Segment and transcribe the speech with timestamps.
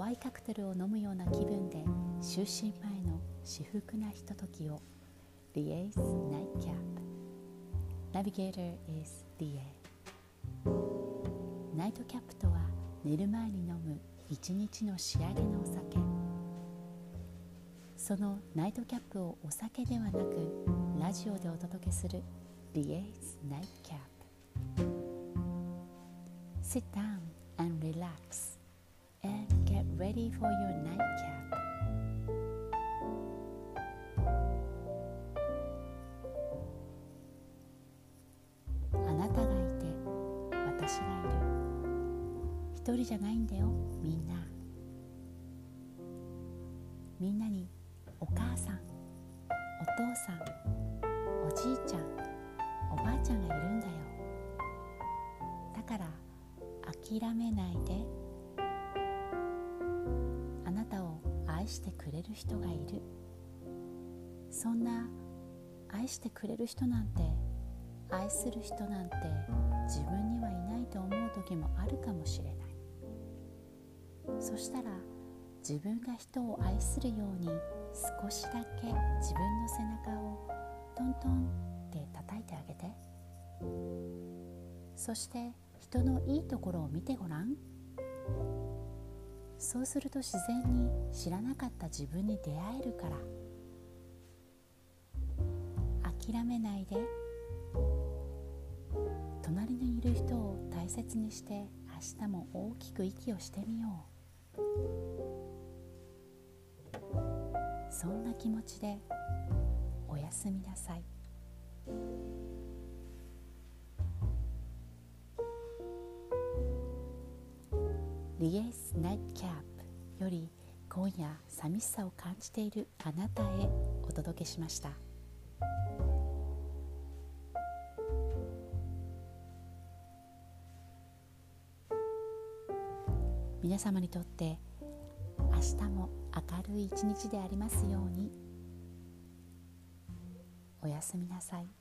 [0.00, 1.84] ワイカクテルを飲むような気分で
[2.22, 4.80] 就寝前の至福なひとときを
[5.54, 5.92] Lia's
[6.30, 6.72] Nightcap
[8.14, 9.60] Navigator is Lie
[11.76, 12.34] ナイトキャップ。
[12.36, 12.62] とは
[13.04, 15.98] 寝る前に飲む一日の仕上げのお酒。
[17.98, 20.64] そのナイトキャップをお酒ではなく
[20.98, 22.22] ラジオでお届けする
[22.72, 23.98] Lia's Nightcap
[26.62, 27.18] Sit down
[27.58, 28.59] and relax.
[30.00, 31.44] Ready for your nightcap.
[38.94, 39.84] あなたがいて
[40.66, 41.30] 私がいる
[42.74, 43.66] 一人じゃないんだよ
[44.02, 44.34] みんな
[47.20, 47.68] みんなに
[48.20, 48.80] お母さん
[49.82, 50.40] お父さん
[51.46, 52.02] おじいちゃん
[52.90, 53.92] おばあちゃんがいるんだよ
[55.76, 56.06] だから
[56.90, 58.19] 諦めないで
[61.70, 63.00] してくれる人がいる。
[64.50, 65.08] そんな
[65.88, 67.22] 愛してくれる人なんて
[68.10, 69.16] 愛する人なんて
[69.86, 72.70] 自分にはいないと思う時もあるかもしれない。
[74.40, 74.90] そしたら
[75.60, 77.48] 自分が人を愛するように
[78.22, 78.86] 少しだけ
[79.20, 80.48] 自分の背中を
[80.96, 81.48] トントン
[81.88, 82.92] って叩いてあげて。
[84.96, 87.54] そして人のいいところを見てごらん。
[89.60, 93.16] そうすると自然に知らなかった自分に出会えるから。
[96.18, 96.96] 諦めないで。
[99.42, 104.06] 隣にいる人を大切にして明日も大きく息をしてみよ
[104.56, 104.60] う。
[107.90, 108.98] そんな気持ちで
[110.08, 111.04] おやすみなさい。
[118.40, 119.50] リエス・ナイトキャッ
[120.16, 120.50] プより
[120.88, 123.68] 今夜寂しさを感じているあなたへ
[124.02, 124.92] お届けしました。
[133.62, 134.58] 皆様にとって
[135.36, 138.32] 明日も明るい一日でありますように。
[140.80, 141.79] おやすみなさい。